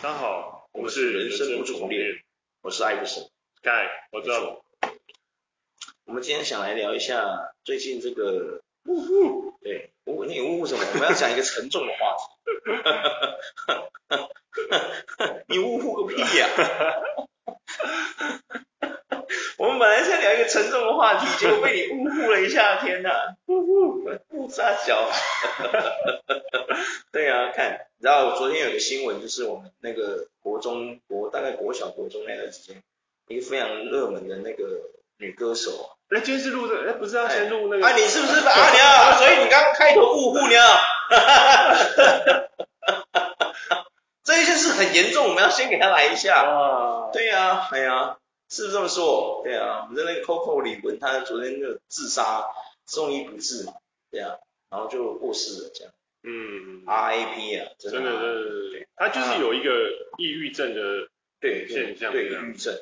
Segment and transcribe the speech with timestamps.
[0.00, 2.22] 大家好，我们是人生不重练，
[2.62, 3.28] 我是艾弗森，
[3.62, 4.64] 盖，我知道。
[6.04, 10.84] 我们今天想来聊一下最近这个，呜呼，对，呜，你呜呼什么？
[10.94, 12.22] 我们要讲一个沉重的话题。
[15.48, 16.48] 你呜呼个屁呀！
[19.58, 23.34] 我们本来是要聊一个沉重的话题，结果被你呜呼了一下，天哪！
[23.46, 25.10] 呜呼，不撒娇。
[27.10, 32.80] 对啊，看，你知道昨天有个新闻，就是我们那个国中国大概国小国中那段时间，
[33.26, 34.62] 一个非常热门的那个
[35.18, 35.90] 女歌手。
[36.10, 37.84] 哎，今天是录的，哎，不是要先录那个？
[37.86, 39.18] 啊，你是不是阿娘？
[39.18, 40.54] 所以你刚刚开头呜呼呢？
[44.22, 46.44] 这一件事很严重，我们要先给他来一下。
[46.44, 48.18] 啊，对呀，哎呀，
[48.48, 49.42] 是不是这么说？
[49.44, 52.46] 对啊，我们的那个 Coco 李玟，他昨天就自杀，
[52.86, 53.74] 送医不治嘛，
[54.10, 54.38] 对啊，
[54.70, 55.92] 然后就过世了，这样。
[56.22, 61.08] 嗯，RAP 啊，真的，真的，他就是有一个抑郁症的
[61.40, 62.74] 对现象，对抑郁症。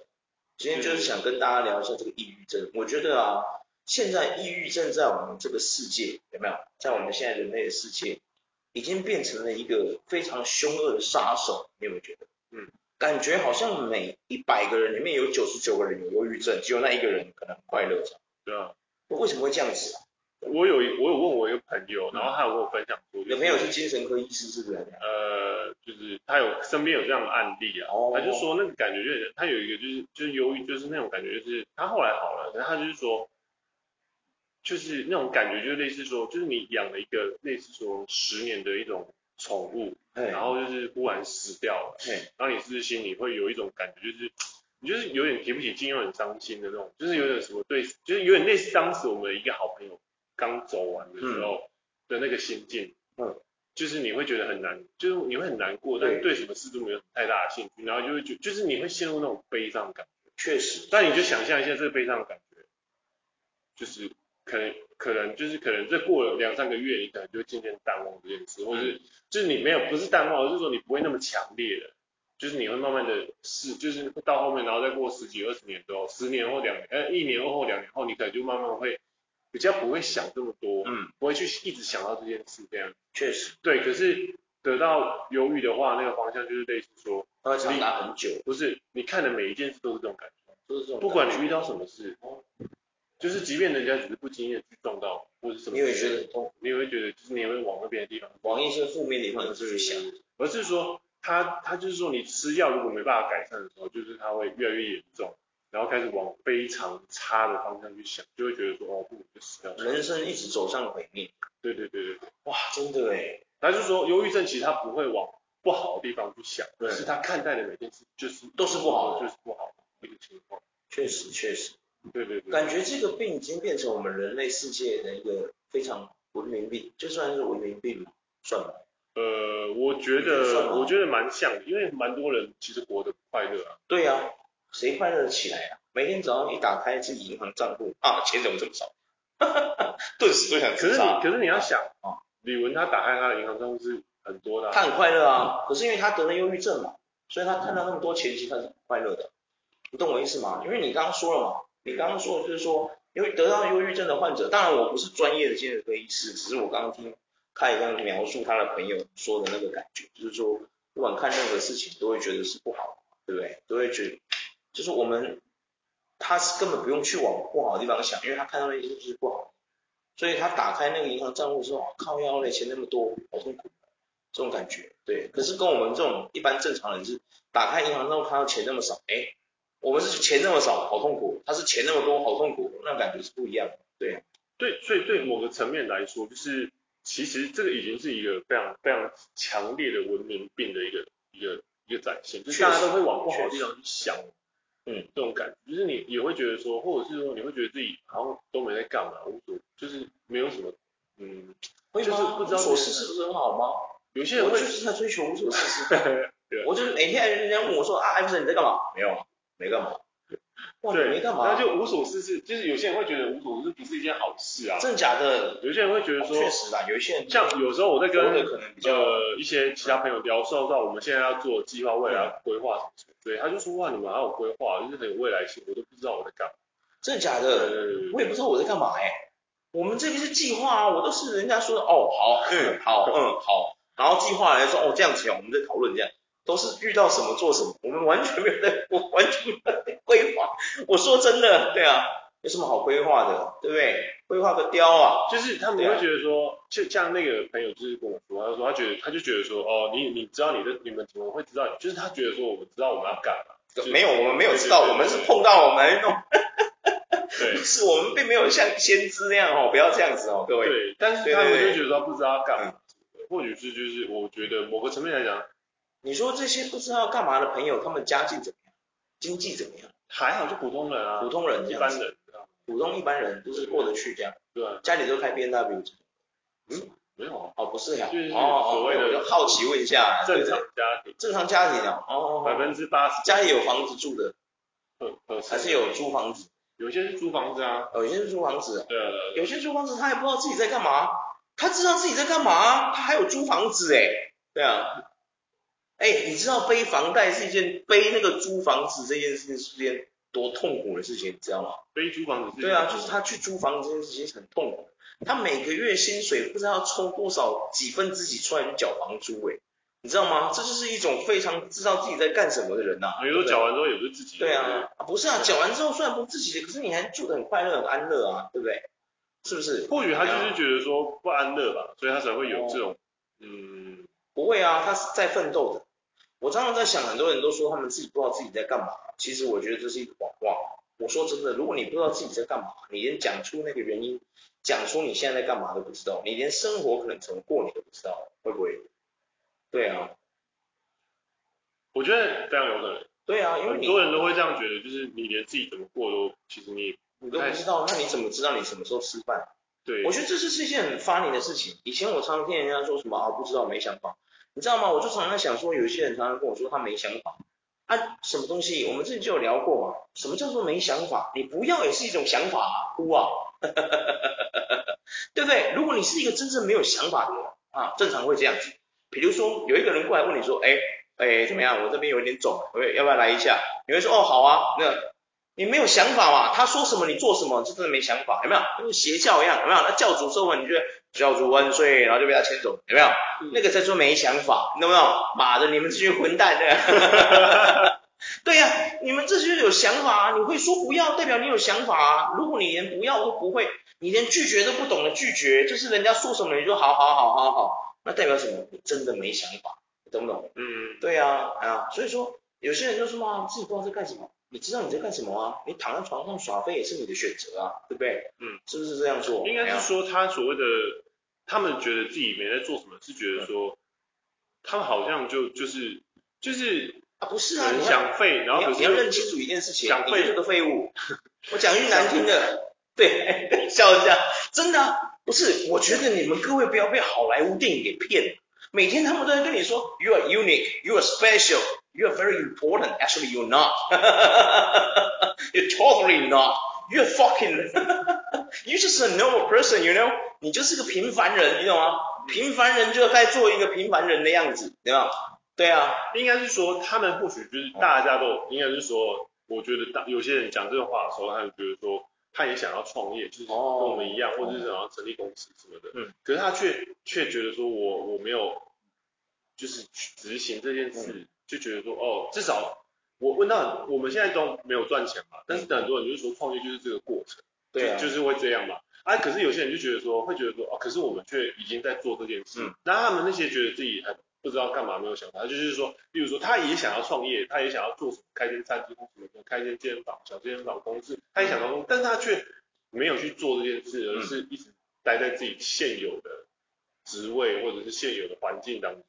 [0.57, 2.71] 今天就是想跟大家聊一下这个抑郁症。
[2.73, 3.43] 我觉得啊，
[3.85, 6.55] 现在抑郁症在我们这个世界有没有？
[6.79, 8.21] 在我们现在人类的世界，
[8.73, 11.69] 已经变成了一个非常凶恶的杀手。
[11.79, 12.27] 你有没有觉得？
[12.53, 18.19] 嗯，感觉好像每一百个人里面有九十九个人有忧郁症，只有那一个人可能很快乐着。
[18.45, 18.73] 对啊，
[19.09, 20.01] 为什么会这样子啊？
[20.41, 24.77] 我有我有问我一个朋友，然后他有跟我分享过，有朋友是精神科医师，是不是？
[24.79, 33.29] 呃，就是他有身边有这样的案例啊，他就说那个感觉就是他有一个就是就是忧郁，就是那种感觉就是他后来好了，然后他就是说，
[34.63, 41.97] 就是那种感觉就是类似说，就是你养了一个类似说十年的一种宠物，然后就是忽然死掉了，
[42.37, 44.33] 然后你是不是心里会有一种感觉，就是
[44.81, 50.01] 你就是有点提不起劲，又很伤心的那种，就是有点什么对，就是有点类似当时我们的一个好朋友。
[50.39, 51.71] 刚走完的时候
[52.09, 53.41] 的那个心境，嗯，
[53.75, 60.31] 就是你会觉得很难，就是你会很难过，但是对什么事都没有太大的兴趣，然后就会觉，就是你会陷入那种悲伤感觉。
[60.37, 62.67] 确实，但你就想象一下这个悲伤的感觉，
[63.77, 64.11] 就是
[64.47, 71.91] 可能可能就是可能这过了两三个月，你可能就渐渐淡忘这件事，或者是就是你没有不是淡忘，而是说你不会那么强烈的，
[72.39, 78.99] 就是你会慢慢的是，就是到后面，然后再过十几二十年之后，十年或两年，呃，一年后或两年后，你可能就慢慢会。
[79.53, 82.93] 比较不会想这么多，嗯，不会去一直想到这件事，这样。
[83.15, 83.81] 确实，对。
[83.83, 88.29] 可是得到忧郁的话，那个方向就是类似说，它会长达很久。
[88.45, 91.01] 不是，你看的每一件事都是这种感觉，都是这种。
[91.01, 92.19] 不管你遇到什么事，
[93.19, 100.01] 就是即便人家只是不经意的去撞到，或者什么，你也会觉得很痛，你也会觉得，就是你也会往那边的地方，往一些负面的地方去想。
[100.37, 105.35] 而是说，他他就是说，你吃药如果没办法改善的时候，就是他会越来越严重。
[105.73, 109.75] 然后开始往非常差的方向去想，就会觉得说哦，不如就死掉。
[109.77, 111.31] 人生一直走向毁灭。
[111.61, 113.41] 对对对对，哇，真的哎。
[113.61, 115.29] 他就说，忧郁症其实他不会往
[115.63, 120.63] 不好的地方去想，对是他看待的每件事就是都是不好的，就是不好的一个情况。
[120.89, 121.73] 确实确实，
[122.13, 122.53] 对对对。
[122.53, 128.13] 感觉这个病已经变成我们人类世界的一个非常文明病，就算是文明病嘛，
[128.43, 128.75] 算吧。
[129.15, 133.79] 呃，我觉得我觉得蛮像的，因为蛮多人其实活得不快乐啊。
[133.87, 134.33] 对呀。
[134.73, 135.79] 谁快乐得起来啊？
[135.93, 138.93] 每天早上一打开自己银行账户啊，钱怎么这么少？
[139.39, 141.21] 哈哈哈，顿时都想自杀。
[141.23, 145.65] 可是你，可是你要想啊，李玟他打开他的银行账户是很多的，啊，她很快乐啊。
[145.67, 146.97] 可是因为他得了忧郁症嘛，
[147.31, 149.31] 所以他看到那么多钱，其实他是不快乐的。
[149.93, 150.61] 你懂我意思吗？
[150.67, 157.15] 因为你刚刚说了嘛，你刚刚说的就是说，因为得到忧郁症的患者，当然我不是专业的精神科医师，只是我刚刚听
[157.55, 160.61] 看一样描述他的朋友说的那个感觉，就是说
[160.93, 163.63] 不管看任何事情都会觉得是不好，对不对？
[163.69, 164.21] 都会觉得。
[164.73, 165.41] 就是我们，
[166.19, 169.55] 他是根本不用去往不好的地方想，因为他看到那些就是不好，
[170.17, 173.71] 所以他打开那个银行账户之后，靠腰那，钱那么多，好痛苦，
[174.33, 175.29] 这种感觉，对。
[175.33, 177.21] 可是跟我们这种一般正常人是
[177.53, 179.29] 打开银行账户看到钱那么少，哎，
[179.87, 184.25] 我们是钱那么少，好痛苦，他是钱那么多，好痛苦，那感觉是不一样的，对。
[184.59, 186.73] 对，所以对某个层面来说，就是
[187.05, 194.17] 其实这个已经是一个非常非常强烈的文明病的一个一个一个展现，就是大家都会往不好的地方去想。
[194.87, 200.73] 嗯，这种感觉就是你也会觉得说，或者是说你会觉得自己好像都没在干嘛，无所就是没有什么，
[201.19, 201.55] 嗯，
[201.95, 203.69] 就是不知道无所事事不是很好吗？
[204.15, 205.95] 有些人会就是在追求无所事事。
[206.51, 208.79] 对，我就是每天人家问我说啊，艾弗森你在干嘛？
[208.97, 209.27] 没有，
[209.59, 209.93] 没干嘛。
[210.83, 211.53] 对，没干嘛。
[211.53, 214.79] 那就无所事事，就是有些人会觉得无所事事不是一件好事啊。
[214.81, 215.61] 真的假的？
[215.63, 226.55] 有些人会觉得说，确实啦，有一些人像有时候我在跟呃一些其他朋友聊，说到我们现在要做计划，未来规划什么什么，对，他就说哇，你们还有规划，就是很有未来性，我都不知道我在干嘛。
[227.03, 228.11] 真的假的？
[228.13, 229.31] 我也不知道我在干嘛哎。
[229.73, 236.11] 我们这个是计划啊，我都是人家说的哦，好，嗯，好，嗯，好，然后计划来说哦，这样子哦，我们在讨论这样。
[236.47, 240.57] 都是遇到什么做什么，我们完全没有在，我完全没有在规划。
[240.87, 242.07] 我说真的，对啊，
[242.43, 244.13] 有什么好规划的，对不对？
[244.27, 245.31] 规划个雕啊！
[245.31, 251.77] 就是他们会觉得说，啊、就像那个朋友就是跟我说，他说他觉得他就觉得说，哦，你你知道你的你们怎么会知道？
[251.79, 253.55] 就是他觉得说我们知道我们要干嘛。
[253.93, 256.13] 没有，我们没有知道，我们是碰到我们弄。
[257.39, 260.67] 对， 是我们并没有像先知那样哦，不要这样子哦，各位。
[260.67, 262.75] 对，但是他们就觉得说不知道要干嘛，
[263.29, 265.43] 或许是就是我觉得某个层面来讲，
[266.07, 268.73] 你说这些不知道要干嘛的朋友，他们家境怎么样？
[269.19, 269.91] 经济怎么样？
[270.07, 272.17] 还好，就普通人啊，普通人，一般人，
[272.65, 274.33] 普通一般人就是过得去这样。
[274.55, 274.79] 对啊。
[274.85, 275.85] 家里都开 BMW。
[276.71, 277.51] 嗯，没有啊。
[277.57, 278.09] 哦，不是呀。
[278.13, 279.05] 就是所谓的。
[279.05, 280.23] 我就好奇问一下。
[280.25, 281.15] 正常家庭。
[281.19, 282.05] 正常家庭啊。
[282.07, 282.43] 哦。
[282.45, 283.25] 百分之八十。
[283.25, 284.33] 家里有房子住的。
[285.49, 286.49] 还是有租房子。
[286.77, 288.97] 有些是租房子啊，有些是租房子，对，
[289.35, 291.09] 有些租房子他也不知道自己在干嘛，
[291.57, 294.07] 他知道自己在干嘛，他还有租房子哎，
[294.53, 295.03] 对啊，
[295.99, 301.71] 哎，你知道背房贷是一件背那个租房子这件事情是件多痛苦的事情，你知道吗？
[301.95, 304.89] 背租房子，对啊，就是他去租房子这件事情很痛苦，
[305.25, 309.57] 他每个月薪水不知道要抽多少几分之几出来去缴房租哎。
[310.03, 310.53] 你知道吗？
[310.55, 313.23] 这就是一种非常知道自己在干什么的人呐、啊。
[313.23, 314.47] 比如说缴完之后也不是自己的。
[314.47, 318.83] 对啊，不是啊，缴完之后虽然不是自己的，可是你还住得很快乐、很安乐啊，对不对？
[319.49, 319.89] 是不是？
[319.91, 322.97] 或许他就是觉得说不安乐吧，所以他才会有这种，
[323.41, 325.86] 嗯，不会啊，他是在奋斗的。
[326.47, 330.57] 我常常在想，很多人都说他们自己不知道自己在干嘛，其实我觉得这是一个谎话。
[330.97, 334.21] 我说真的，如果你不知道自己在干嘛，你连讲出那个原因，
[334.63, 338.79] 讲出你现在在干嘛都不知道，你连生活可能怎么过你都不知道，会不会？
[339.73, 340.11] 对啊，
[341.93, 343.05] 我觉得非常有可能。
[343.25, 349.49] 对啊，因为很多人都会这样觉得，就是你连自己怎么过都，其实你你都不知道，那你怎么知道你什么时候吃饭？
[349.85, 351.77] 对，我觉得这是是一件很 funny 的事情。
[351.83, 354.17] 以前我常常听人家说什么啊，不知道没想法，
[354.57, 354.91] 你知道吗？
[354.91, 357.37] 我就常常想说，有些人常常跟我说他没想法
[357.85, 358.87] 啊，什么东西？
[358.89, 361.31] 我们之前就有聊过嘛，什么叫做没想法？
[361.35, 363.29] 你不要也是一种想法啊，哭啊，
[365.35, 365.73] 对不对？
[365.77, 368.73] 如果你是一个真正没有想法的人啊，正常会这样子。
[369.11, 370.79] 比如说有一个人过来问你说，哎
[371.19, 371.85] 哎怎么样？
[371.85, 372.59] 我这边有点肿，
[372.97, 373.61] 要不要来一下？
[373.87, 374.87] 你会说哦好啊，那
[375.55, 376.55] 你没有想法嘛？
[376.55, 378.63] 他说什么你做什么，就真的没想法，有没有？
[378.79, 379.83] 跟邪教一样，有没有？
[379.83, 380.83] 那教主说完，你觉得
[381.17, 383.07] 教主万岁，然后就被他牵走，有没有？
[383.43, 385.05] 嗯、那个在说没想法，懂不懂？
[385.37, 388.01] 妈的，你们这群混蛋的！
[388.45, 388.73] 对 呀、啊，
[389.03, 392.33] 你们这些有想法啊，你会说不要，代表你有想法啊。
[392.37, 393.69] 如果你连不要都不会，
[393.99, 397.97] 你连拒绝都不懂得拒绝，就是人家说什么你就好好好好好。
[398.05, 398.67] 那代表什么？
[398.71, 399.79] 你真的没想法，
[400.13, 400.51] 懂不懂？
[400.55, 404.31] 嗯，对啊，啊，所以说有些人就说嘛，自己不知道在干什么。
[404.49, 405.55] 你知道你在干什么啊？
[405.67, 408.31] 你躺在床上耍废也是你的选择啊，对不对？
[408.39, 409.47] 嗯，是不是这样做？
[409.47, 410.63] 应该是说他所谓的，
[411.47, 413.77] 他们觉得自己没在做什么，是觉得说，嗯、
[414.63, 416.03] 他们好像就就是
[416.41, 420.93] 就是啊，不是啊，你想废，然后你要认清楚一件事情，想废这个废物。
[421.53, 424.19] 我讲句难听的，对， 笑一下，
[424.53, 424.99] 真的、啊。
[425.25, 428.37] 不是，我觉得你们各位不要被好莱坞电影给骗了。
[428.71, 431.61] 每天他们都在跟你说，You are unique, you are special,
[431.93, 432.97] you are very important.
[432.99, 433.73] Actually, you're not.
[435.53, 436.57] You're totally not.
[436.91, 437.73] You're fucking.
[438.65, 440.11] You're just a normal person, you know.
[440.41, 441.99] 你就是个平凡人，你懂吗？
[442.29, 445.11] 平凡人就该做一个平凡人的样子，对吧？
[445.57, 452.09] 对啊，应该是说他们或许就是大家都，应该是说，我觉得大有些人讲这个话的时候，他就觉得说。
[452.39, 455.89] 他也想要创业，就是跟我们一样，哦、或者是想要成立公司什么的。
[455.95, 456.13] 嗯。
[456.23, 458.61] 可是他却却觉得说我我没有，
[459.57, 462.85] 就是执行这件事，嗯、就觉得说哦，至少
[463.17, 467.43] 我问到我们现在都没有赚钱嘛，但是很多人就是说创业就是这个过程，
[467.81, 468.77] 对、啊，就是会这样嘛。
[469.05, 472.61] 啊，可是有些人就觉得说，会觉得说哦，可是我们却已经在做这件事。
[472.63, 472.75] 嗯。
[472.85, 474.17] 那他们那些觉得自己很。
[474.43, 482.47] 不知道干嘛，没有想法，就是说，例如说，他也想要创业，他也想要做什么，开间餐厅或什么的，开间健身房、小健身房公司，他也想要，但是他却
[482.91, 486.47] 没有去做这件事，而是一直待在自己现有的
[487.05, 489.03] 职位或者是现有的环境当中，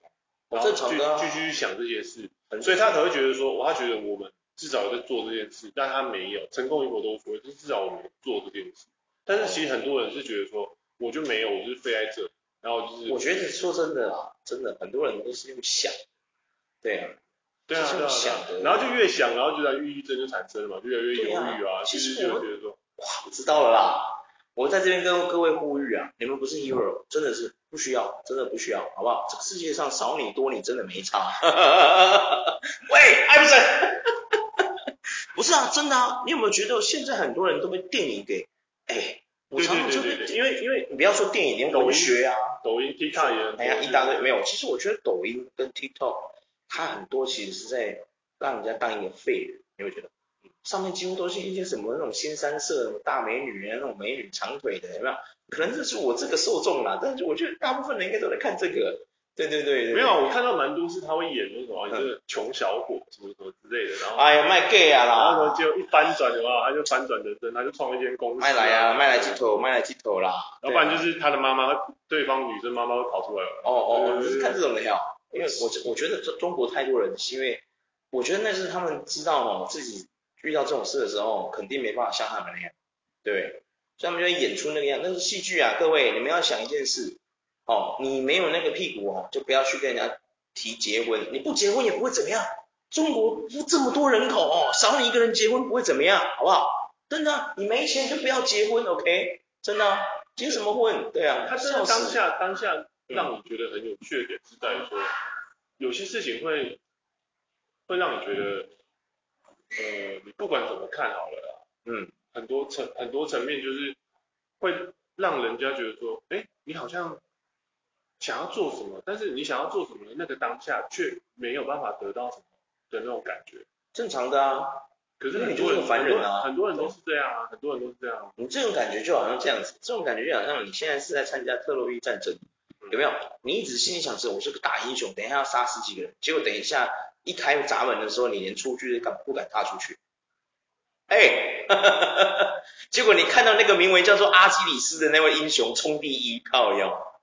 [0.50, 2.32] 然后去继续想这些事，
[2.64, 8.88] 所以他才会觉得说，他觉得我们至少在做这件事，但他没有成功与否都无所谓，就是至少我们做这件事。
[9.24, 12.30] 但是其实很多人是觉得说，我就没有，我就是废在这。
[12.60, 15.92] 然后就是，我觉得说真的啊，真的很多人都是用想，
[16.82, 17.08] 对啊，
[17.68, 21.84] 对啊，对啊，想的，然后就越想，然后就在抑郁症就产生了嘛，就越来越犹豫啊。
[21.86, 24.24] 其实就觉得说，哇，我知道了啦，
[24.56, 29.28] 我在这边跟各位呼吁啊，你们不是 hero，真的是不需要，真的不需要，好不好？
[29.30, 31.32] 这个世界上少你多你真的没差。
[32.90, 33.60] 喂，艾弗森，
[35.38, 38.48] 不是啊，真的啊，你有没有觉得现在很多人都被电影给，
[38.88, 39.22] 哎？
[39.50, 44.42] 我常常就会，因为因为你不要说电影，连文学啊，抖音、TikTok 也，哎呀，一大堆没有。
[44.44, 46.16] 其实我觉得抖音跟 TikTok，
[46.68, 48.00] 它很多其实是在
[48.40, 50.10] 让人家当一个废人，你会觉得，
[50.64, 55.16] 上面几乎都是一些什么那种新三色大美女啊，那种美女长腿的，有没有？
[55.50, 59.06] 可能这是我这个受众啦，但是我觉得大部分人应该都在看这个。
[59.38, 71.72] 对对对，对，没有，我看到蛮多是他会演那种啊，就是穷小伙什么什么之类的，然后哎呀卖 gay 啊，然后呢就一翻转的话，他就翻转人生，他就创一间公司，卖来啊，卖来几头，卖来几头啦，要不然就是他的妈妈，
[72.10, 73.62] 对方女生妈妈会跑出来了。
[73.64, 74.98] 哦哦，你是看这种的呀？
[75.32, 77.62] 因为我我觉得中中国太多人是因为，
[78.10, 80.08] 我觉得那是他们知道哦，自己
[80.42, 82.72] 遇到这种事的时候，肯定没办法像他们那样，
[83.24, 83.62] 对，
[84.00, 87.20] 所以他们就会演出那个样，那是戏剧啊，各位你们要想一件事。
[87.68, 90.18] 哦，你没有那个屁股哦，就不要去跟人家
[90.54, 91.34] 提结婚。
[91.34, 92.42] 你不结婚也不会怎么样。
[92.90, 96.96] 中国这么多人口哦，少你一个人结婚不会怎么样，好不好？
[97.10, 99.42] 真的，你没钱就不要结婚，OK？
[99.62, 99.98] 真的，
[100.38, 101.12] 结什么婚？
[101.12, 104.98] 对啊，他真的当下当下让你觉得很有趣的点是在于说，
[105.78, 106.80] 有些事情会
[107.88, 108.70] 会让你觉得，
[109.78, 113.98] 呃，你不管怎么看好了啦，嗯，很多层很多层面就是
[114.60, 114.74] 会
[115.18, 117.20] 让人家觉得说，哎，你好像。
[118.20, 122.44] 想要做什么，但是你想要做什么的那个当下却没有办法得到什么
[122.90, 124.66] 的那种感觉，正常的啊。
[125.20, 128.32] 可是你就是个凡人啊，很多人都是这样啊，很多人都是这样。
[128.36, 132.38] 你这种感觉就好像这样子，这种感觉就好像你现在是在参加特洛伊战争，
[132.92, 133.12] 有没有？
[133.42, 136.94] 你一直心里想着我是个大英雄，等一下要杀死几个人，结果等一下
[137.24, 139.98] 一开闸门的时候，你连出去都敢不敢踏出去？
[141.08, 147.17] 哎，哈哈哈哈，结果你看到那个名为叫做阿基里斯的那位英雄冲第一，靠腰。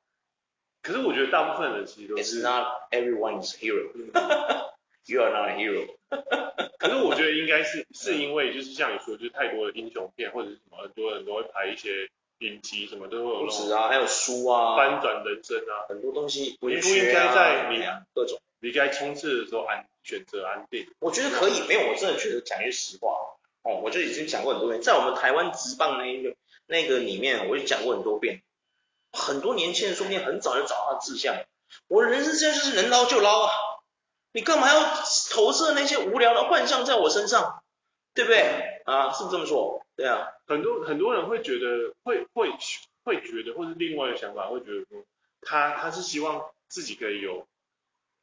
[0.84, 2.22] 可是我觉得大部分人其实都是。
[2.22, 3.88] It's not everyone is hero.
[5.06, 5.86] You are not a hero.
[6.78, 13.46] 可是我觉得应该是是因为就是像你说，就是太多的英雄片或者是什么，很多人都会拍一些影集，什么都会有那种。
[13.46, 14.76] 不止啊，还有书啊。
[14.76, 16.42] 翻转人生啊，很多东西。
[16.42, 17.82] 你不应该在你
[18.14, 20.86] 各种离开冲刺的时候安选择安定。
[21.00, 23.14] 我觉得可以，没有，我真的觉得讲句实话
[23.62, 26.34] 哦，我就已经讲过很多遍，在我们台湾职棒那一个
[26.66, 28.42] 那个里面，我就讲过很多遍。
[29.14, 31.36] 很多年轻人说不定很早就找到志向。
[31.88, 33.52] 我的人生现在就是能捞就捞啊！
[34.32, 34.82] 你干嘛要
[35.30, 37.62] 投射那些无聊的幻象在我身上？
[38.14, 38.82] 对不对？
[38.84, 39.84] 啊，是不是这么说？
[39.96, 42.50] 对啊，很多很多人会觉得，会会
[43.04, 45.04] 会觉得，或是另外一个想法，会觉得说，
[45.40, 47.46] 他他是希望自己可以有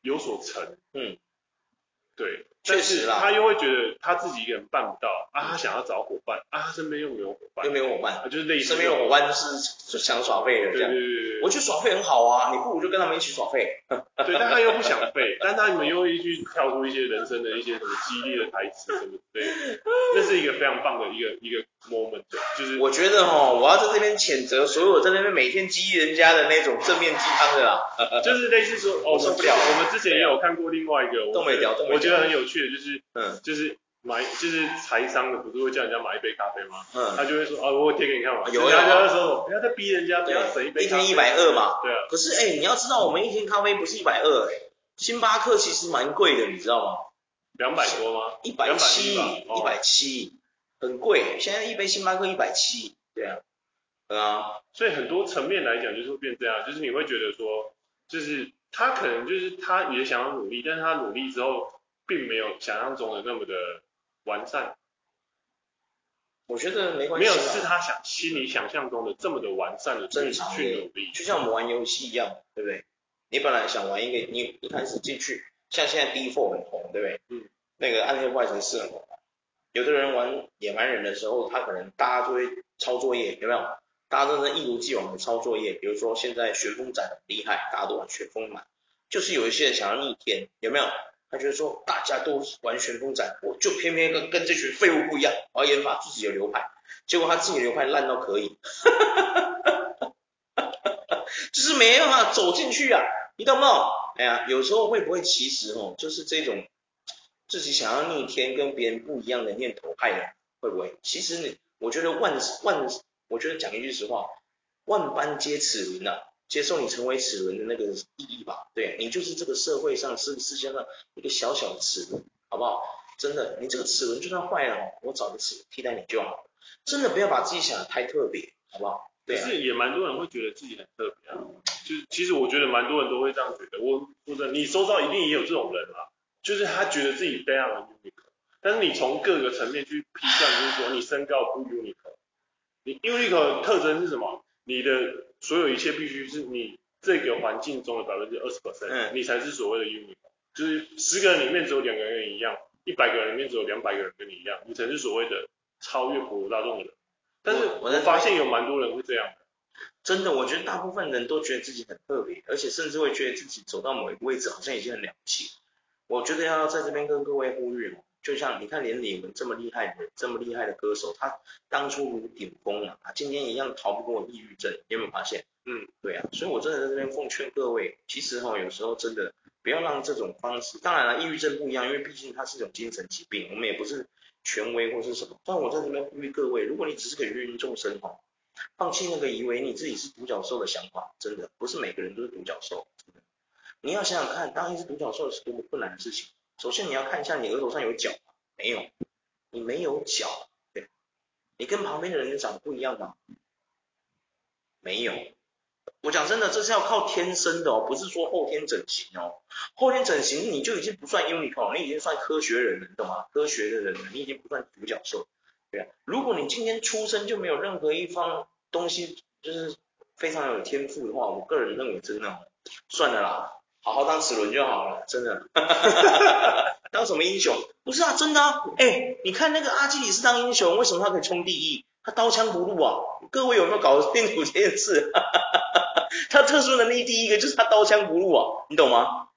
[0.02, 1.18] 有所成，嗯，
[2.16, 2.46] 对。
[2.64, 9.58] 确实啦，他又会觉得他自己一个人办不到啊，他想要找伙伴啊，他身边又没有伙伴，又没有伙伴，啊，就是类似身边有伙伴就是
[9.92, 19.82] 就想耍废的这样，对对对，我觉得耍废很好啊，你不如就跟他们一起耍废，对，但他又不想废， 但他们又会去跳出一些人生的一些什么激励的台词什么之类的，
[20.16, 22.24] 这是一个非常棒的一个一个 moment，
[22.58, 22.78] 就是。
[22.80, 27.82] 我觉得哈，我要在这边谴责所有在那边每天激励人家的那种正面鸡汤的啦，
[28.24, 32.51] 就是类似说，哦，受不了，我们之前也有看过另外一个，都没聊，我觉得很有趣。
[32.52, 36.84] 去的就是，嗯，就是买，就是财商的，不是会叫人家买一杯咖啡吗？
[36.96, 38.50] 嗯，他就会说，啊，我会贴给你看嘛。
[38.52, 40.84] 有啊，他就说，不要再逼人家，不要省一杯。
[40.84, 41.80] 一天一百二嘛。
[41.84, 42.08] 对啊。
[42.10, 44.54] 可是，哎，你要知道，我们一天咖啡不是一百二，哎，
[44.98, 46.92] 星巴克其实蛮贵的，你知道吗？
[47.54, 48.34] 两百多吗？
[48.44, 50.34] 一百七，一百七，
[50.80, 51.38] 很贵。
[51.40, 53.38] 现在一杯星巴克一百七，对啊，
[54.08, 54.46] 对啊。
[54.74, 57.76] 所以很多层面来讲，就是会变这样，就是你会觉得说，
[58.10, 61.72] 就是他可能就是他也想要努力，但是他努力之后。
[62.08, 63.54] 并没有想象中的那么的
[64.24, 64.78] 完善，
[66.48, 67.28] 我觉得没关系。
[67.28, 72.86] 没有是他想心里想象中的这么的完善的正常去努力，就像我们玩游戏一样，对不对？
[73.30, 77.20] 你本来想玩一个，你一开始进去，像现在 D4 很红，对不对？
[77.30, 77.48] 嗯。
[77.78, 79.04] 那个暗黑破坏神四很红，
[79.72, 83.60] 有的人玩野蛮人的时候，他可能大家就会抄作业，有没有？
[84.08, 88.66] 大家都在一如既往的抄作业，比如说现在旋风斩很厉害，大家都玩旋风嘛，
[89.10, 90.86] 就是有一些人想要逆天，有没有？
[91.32, 96.70] 他觉得说大家都玩旋风斩，我就偏偏跟跟这群废物不一样，我要研发自己的流派。
[97.08, 98.58] 结果他自己流派烂到可以，
[101.54, 103.02] 就是没办法走进去啊，
[103.38, 103.72] 你懂不懂？
[104.18, 106.68] 哎呀，有时候会不会其实哦，就是这种
[107.48, 110.96] 自己想要逆天跟别人不一样的念头害的，会不会？
[111.02, 112.88] 其实你，我觉得万万，
[113.30, 114.28] 我觉得讲一句实话，
[114.86, 116.20] 万般皆齿轮呐。
[116.52, 122.84] 接受你成为齿轮的那个意义吧，对，你就是这个社会上是世界上一个小小的齿轮，好不好？
[123.18, 126.46] 真的，你这个齿轮就算坏了，我找个齿轮替代你就好。
[126.84, 129.14] 真的不要把自己想的太特别，好不好？
[129.26, 129.42] 对啊。
[129.42, 131.40] 可是也蛮多人会觉得自己很特别啊，
[131.88, 133.82] 就是其实我觉得蛮多人都会这样觉得。
[133.82, 136.12] 我说真的，你周遭一定也有这种人啊，
[136.44, 138.12] 就是他觉得自己非常的 unique，
[138.60, 141.96] 但是你从各个层面去批判，就是说你身高不 unique，
[142.84, 144.44] 你 unique 特征是什么？
[144.66, 144.92] 你的
[145.42, 150.16] 所有一切必须是你这个环境中的百分之二十 percent，你才是所谓的 unique。
[150.54, 152.56] 就是十个人里面只有两个人一样，
[152.86, 155.48] 一百个人里面只有两百个人跟你一样，你才是所谓的
[155.80, 156.94] 超越普罗大众的人。
[157.44, 159.42] 但是我发现有蛮多人会这样的。
[160.04, 165.50] 真的，我觉得大部分人都觉得自己很特别，而且甚至会觉得自己走到某一个位置好像已经很了不起。
[166.08, 175.46] 我觉得要在这边跟各位呼吁，就像你看，连李玟这么厉害的，这么厉害的歌手，他当初如顶峰啊，他今天一样逃不过抑郁症，你有没有发现？
[175.66, 184.08] 嗯，对啊，所以我真的在这边奉劝各位，其实哈，有时候真的不要让这种方式，当然了，抑郁症不一样，因为毕竟它是一种精神疾病，我们也不是
[184.44, 185.40] 权威或是什么。
[185.44, 188.20] 但我在这边呼吁各位，如果你只是个芸芸众生哈。
[188.78, 192.86] 放弃那个以为你自己是独角兽的想法，真的不是每个人都是独角兽。
[193.82, 196.28] 你要想想看，当一只独角兽是多么困难的事情。
[196.62, 198.34] 首先你要看一下你额头上有角吗？
[198.56, 198.86] 没有，
[199.50, 200.28] 你没有角。
[200.74, 200.88] 对，
[201.58, 203.16] 你跟旁边的人长得不一样吗？
[204.80, 205.12] 没有。
[206.04, 209.42] 我讲真的，这是要靠天生的哦，不是说后天整形哦。
[209.74, 213.26] 后天整形你就已经不算 unicorn，你已经算科学人了，你懂吗？
[213.32, 215.28] 科学的人了，你已经不算独角兽。
[215.72, 219.76] 对啊，如果你今天出生就没有任何一方东西就是
[220.16, 222.48] 非常有天赋的话，我个人认为真的
[222.88, 225.44] 算了啦，好好当齿轮就好了，真的。
[226.92, 227.56] 当什么英雄？
[227.84, 228.62] 不是啊，真的啊。
[228.78, 231.86] 哎，你看那个阿基里斯当英雄，为什么他可以冲第一？
[232.04, 232.96] 他刀枪不入啊。
[233.32, 235.12] 各位有没有搞清楚这件事？
[236.30, 239.28] 他特殊能力第一个就是他刀枪不入啊，你懂吗？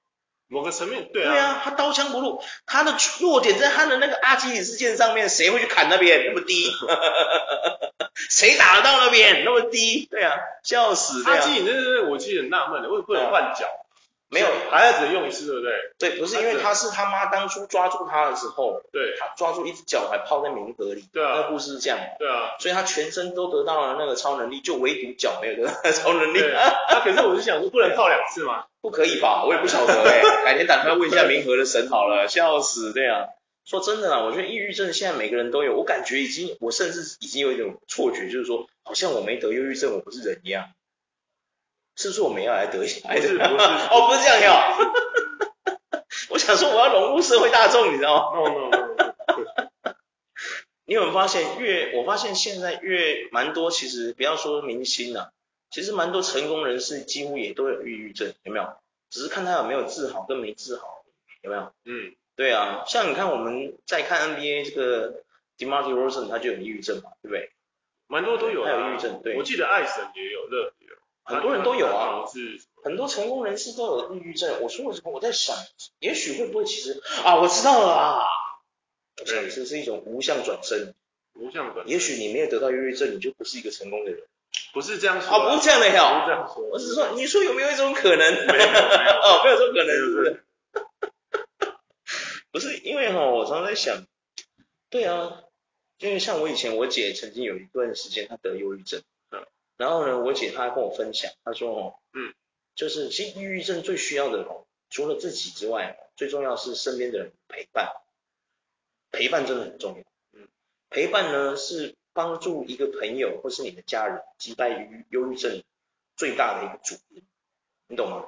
[0.48, 6.70] 某个层面，对啊，对啊，他刀枪不入，他的弱点在他的那个阿基里斯腱上面，谁会去砍那边那么低？
[8.30, 10.06] 谁打得到那边那么低？
[10.10, 11.22] 对啊，笑死！
[11.24, 13.66] 阿基里斯，我其实很纳闷的，为什么不能换脚？
[14.34, 16.10] 没有，还要只能用一次，对不对？
[16.10, 26.40] 对，不是因为他是他妈当初抓住他的时候，对，他抓住一只脚还泡在冥河里，对啊，那故事是这样，对啊，所以他全身都得到了那个超能力，就唯独脚没有得到超能力。
[26.90, 28.64] 那可是我是想说，不能泡两次吗？
[28.82, 29.44] 不可以吧？
[29.46, 33.28] 我也不晓得 哎，改天打电话问一下冥河的神好了，笑死，对啊。
[33.64, 40.66] 说真的啊，我觉得抑郁症现在每个人都有，我感觉已经，我甚至已经有一种错觉，就是说，好像我没得忧郁症，我不是人一样。
[41.97, 43.09] 是不是我们要来得一下？
[43.09, 43.41] 不是不是
[43.91, 44.76] 哦，不是这样呀。
[46.30, 49.95] 我想说我要融入社会大众，你知道吗？no no no。
[50.87, 55.30] 你有没有发现越，越我发现现在越蛮多，其实不要说明星啊，
[55.71, 58.75] 其实蛮多成功人士几乎也都有抑郁症，有没有？
[59.11, 61.04] 只是看他有没有治好跟没治好，
[61.43, 61.73] 有没有？
[61.85, 65.23] 嗯，对啊，像你看我们在看 NBA 这个
[65.57, 67.50] DeMar DeRozan 他就有抑郁症嘛，对不对？
[68.09, 69.37] 蛮多都有，他有抑郁症，对。
[69.37, 70.74] 我记得艾神也有，乐也有。
[71.25, 72.25] 很多人都有啊，
[72.82, 74.60] 很多成功人士都有抑郁症。
[74.63, 75.10] 我说为什么？
[75.10, 75.56] 我在想，
[75.99, 78.25] 也许会不会其实啊，我知道了啊，
[79.21, 80.95] 我想这是一种无相转身。
[81.34, 81.87] 无相转生。
[81.87, 84.21] 也许你没有得到忧郁症，你就不是一个成功的人。
[84.73, 85.30] 不是这样说。
[85.30, 86.15] 啊，不是这样的呀。
[86.15, 86.63] 不是这样说。
[86.69, 88.47] 我只是说，你说有没有一种可能？
[88.47, 89.13] 没有，没有。
[89.25, 90.45] 哦，没有这种可能，是不是？
[92.52, 94.04] 不是，因为哈，我常常在想，
[94.91, 95.43] 对啊，
[95.99, 99.00] 因为像我以前，我姐曾经有一段时间她得忧郁症。
[99.76, 102.34] 然后呢，我姐她还跟我分享，她说哦，嗯，
[102.75, 107.93] 就是其实抑郁症最需要的哦，除了自己之外，最重要是身边的人陪伴，
[109.10, 110.49] 陪伴真的很重要，嗯，
[110.91, 115.63] 陪伴呢是帮助一个朋友或是你的家人击败于忧郁症
[116.17, 117.23] 最大的一个主因，
[117.89, 118.26] 你懂吗？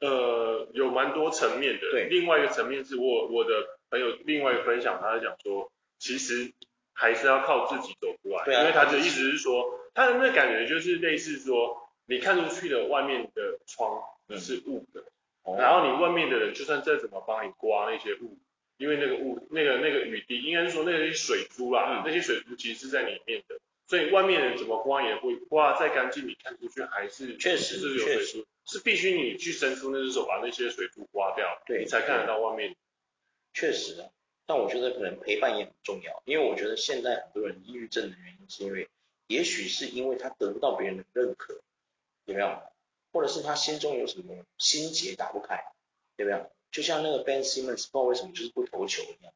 [0.00, 6.52] 呃，有蛮多层面的，对，另外一个层面是我我的朋友另外一个分享，他在讲说，其实。
[6.98, 14.02] 还是要靠自己走出来，对啊，因为他的意思是说，他的那感觉就是类似说，你看出去的外面的窗
[14.38, 15.02] 是雾的，
[15.44, 18.38] 嗯，然后你外面的人就算再怎么帮你刮那些雾，
[18.76, 32.76] 因为那个雾，那个那个雨滴，应该是说那些水珠啦，嗯，那些水珠其实是在里面的，所以外面人怎么刮也不会刮再干净，你看出去还是确实是有水珠，是必须你去伸出那只手把那些水珠刮掉，对，你才看得到外面，
[33.54, 34.08] 确实啊。
[34.44, 38.86] 但我觉得可能陪伴也很重要，因为我觉得现在很多人抑郁症的原因是因为，
[39.26, 41.60] 也许是因为他得不到别人的认可，
[42.24, 42.62] 有没有？
[43.12, 45.64] 或者是他心中有什么心结打不开，
[46.16, 46.50] 有没有？
[46.70, 49.32] 就像那个 Ben Simmons 不知道为什么就是不投球一样，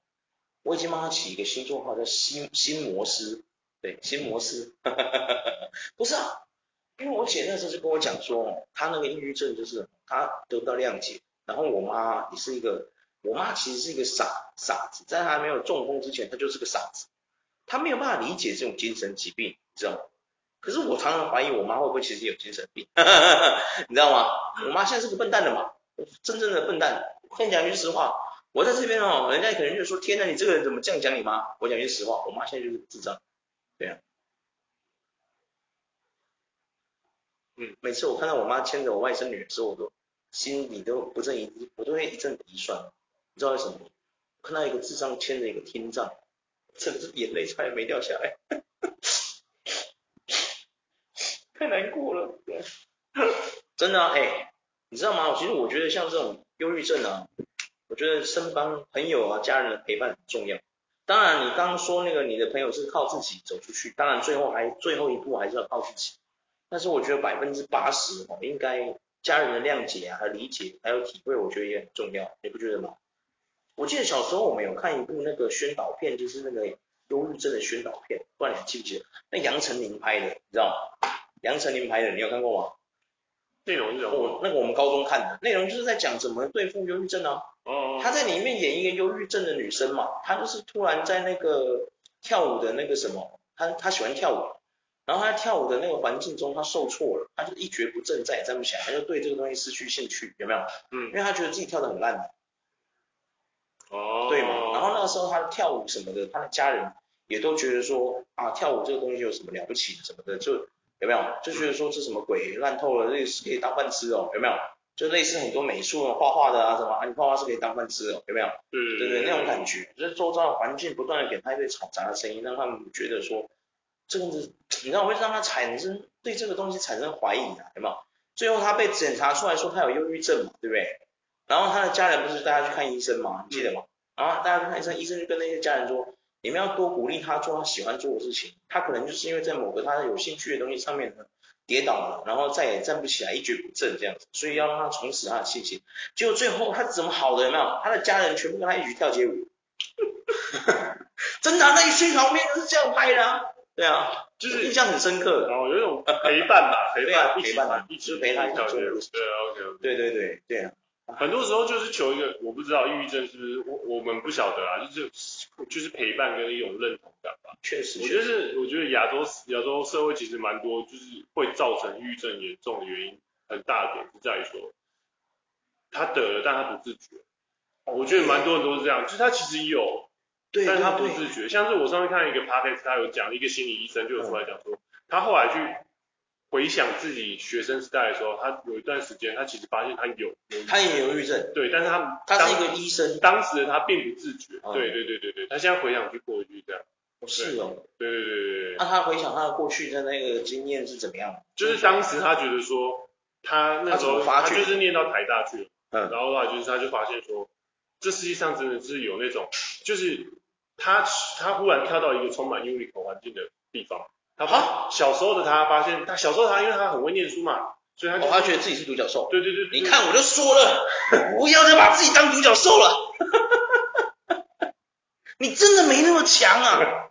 [0.62, 3.42] 我已经帮他起一个新绰号叫新新摩斯，
[3.80, 4.74] 对，新摩斯，
[5.96, 6.42] 不是啊，
[6.98, 12.90] 因为我姐那时候就跟我讲说，他那个抑郁症就是他得不到谅解，然后我妈也是一个。
[13.22, 17.06] 我妈其实是一个傻傻子，在她还没有中风之前，她就是个傻子，
[17.66, 19.98] 她没有办法理解这种精神疾病，知道吗？
[20.60, 22.86] 可是我常常怀疑我妈会不会其实有精神病，
[23.88, 24.28] 你知道吗？
[24.66, 25.72] 我妈现在是个笨蛋的嘛，
[26.22, 27.16] 真正的笨蛋。
[27.30, 28.14] 我跟你讲句实话，
[28.52, 31.56] 我在这边哦，人家可能就说：天哪，你这个人怎么这样讲你妈？
[31.60, 33.18] 我讲句实话，我妈现在就是智障，
[33.78, 33.98] 对啊。
[37.56, 39.90] 嗯，每次我看到我妈牵着我外甥女的时候，我都
[40.30, 42.90] 心里都不正一，我都会一阵鼻酸。
[43.34, 43.80] 你知道为什么？
[44.42, 46.12] 看到一个智障牵着一个听障，
[46.76, 48.36] 甚至眼泪差点没掉下来，
[51.60, 52.38] 太难过了。
[53.76, 54.50] 真的啊，哎、
[54.88, 55.36] 你知道吗？
[55.38, 57.28] 其实我觉得像这种忧郁症啊，
[57.86, 60.56] 我觉得身旁朋友啊、家人的陪伴很重要。
[61.04, 66.16] 当然，你刚刚说那个你的朋友是靠自己走出去，当然最后还最后一步还是要靠自己。
[66.70, 72.94] 但是我觉得百分之八十哦，应该家人的谅解啊、和理解还有体会，我觉得也很重要，你不觉得吗？
[73.74, 76.66] 我记得小时候我们有看一部那个宣导片，就是那个
[77.08, 79.04] 忧郁症的宣导片，不知道你还记不记得？
[79.30, 80.66] 那杨丞琳拍的，你知道
[81.02, 81.10] 吗？
[81.40, 82.72] 杨丞琳拍的，你有看过吗？
[83.64, 84.16] 内容是什么？
[84.16, 87.42] 我那个我们高中看的，内容就是在讲怎么对付忧郁症啊。
[87.64, 88.00] 哦。
[88.02, 91.88] 她在里面演一个忧郁症的女生嘛，她就是突然在那个
[92.22, 94.60] 跳舞的那个什么，她她喜欢跳舞。
[95.06, 100.60] 然后她跳舞的那个环境中，她受挫了，她就一蹶不振，再也站不起来，她就对这个东西失去兴趣，有没有？
[100.90, 102.30] 嗯，因为她觉得自己跳得很烂。
[103.90, 104.28] 哦。
[104.30, 104.72] 对嘛？
[104.72, 106.92] 然后那个时候他跳舞什么的，她的家人
[107.26, 110.68] 也都觉得说啊，跳舞这个东西有什么了不起什么的，就
[111.00, 111.20] 有没有？
[111.42, 114.54] 就觉得说这什么鬼烂透了，这是可以当饭吃哦，有没有？
[114.96, 118.46] 就类似很多美术画画的啊什么啊，你画画是可以当饭吃哦，有没有？
[118.46, 118.98] 嗯。
[118.98, 123.50] 对对，那种感觉，就是周遭的环境不断的给他一堆嘈杂的声音，让他们觉得说。
[124.08, 127.96] 这个子，你知道会让他产生对这个东西产生怀疑啊，有没有？
[128.34, 130.98] 最后他被检查出来说他有忧郁症嘛，对不对？
[131.46, 133.84] 然后他的家人不是带他去看医生嘛，你记得吗？
[134.16, 138.52] 然后带他去看医生，医生就跟那些家人说，你们要多鼓励他做他喜欢做的事情。
[138.68, 141.24] 他可能就是因为在某个他有兴趣的东西上面呢
[141.66, 145.80] 跌倒了，然后再也站不起来，一蹶不振这样子，所以要让他重拾他的信心。
[146.16, 147.44] 结果最后他怎么好的？
[147.44, 147.80] 有没有？
[147.84, 149.48] 他的家人全部跟他一起跳街舞。
[151.42, 153.42] 真的，那一宣传片都是这样拍的啊。
[153.76, 158.66] 对啊，就是印象很深刻，然后有一种陪伴吧，陪伴，陪伴，一直陪他一起走。
[158.68, 160.72] 对，OK，对对对对啊。
[161.18, 165.10] 很多时候就是求一个，我不知道抑郁症是不是我我们不晓得啊，就是
[165.68, 167.56] 就是陪伴跟一种认同感吧。
[167.62, 174.72] 确实，我觉得是，我觉得亚洲亚洲社会其实蛮多，就是会造成抑郁症严重的原因，很大的点是在于说，
[175.90, 177.16] 他得了，但他不自觉。
[177.84, 180.08] 我觉得蛮多人都是这样，就是他其实有。
[180.52, 185.58] 对，但是他不自觉，像是我上次看一个 podcast，他有讲一个心理医生就有出来讲说，他后来去
[186.50, 190.34] 回想自己学生时代的时候，他有一段时间他其实发现他有，
[190.68, 196.82] 他也有忧郁症，对，但是他他是一个医生，当时的他并不自觉，对对对对对，他现在回想去过去这样，
[197.26, 201.36] 是哦，对对对对对，那他回想他的过去的那个经验是怎么样？
[201.56, 203.08] 就是当时他觉得说，
[203.42, 207.48] 他那时候他就是念到台大去了，嗯，然后的话就是他就发现说，
[208.00, 209.48] 这世界上真的是有那种
[209.84, 210.26] 就是。
[210.82, 211.04] 他
[211.38, 214.06] 他忽然跳到一个充满 unicorn 环境的地方，
[214.46, 217.58] 他哈小时候的他发现，他小时候他因为他很会念书嘛，
[217.96, 219.28] 所以他就、哦、他觉得自己是独角兽。
[219.30, 220.86] 对对对，对，你看我就说了，
[221.38, 222.90] 不要再把自己当独角兽了，
[225.38, 227.06] 你真的没那么强啊。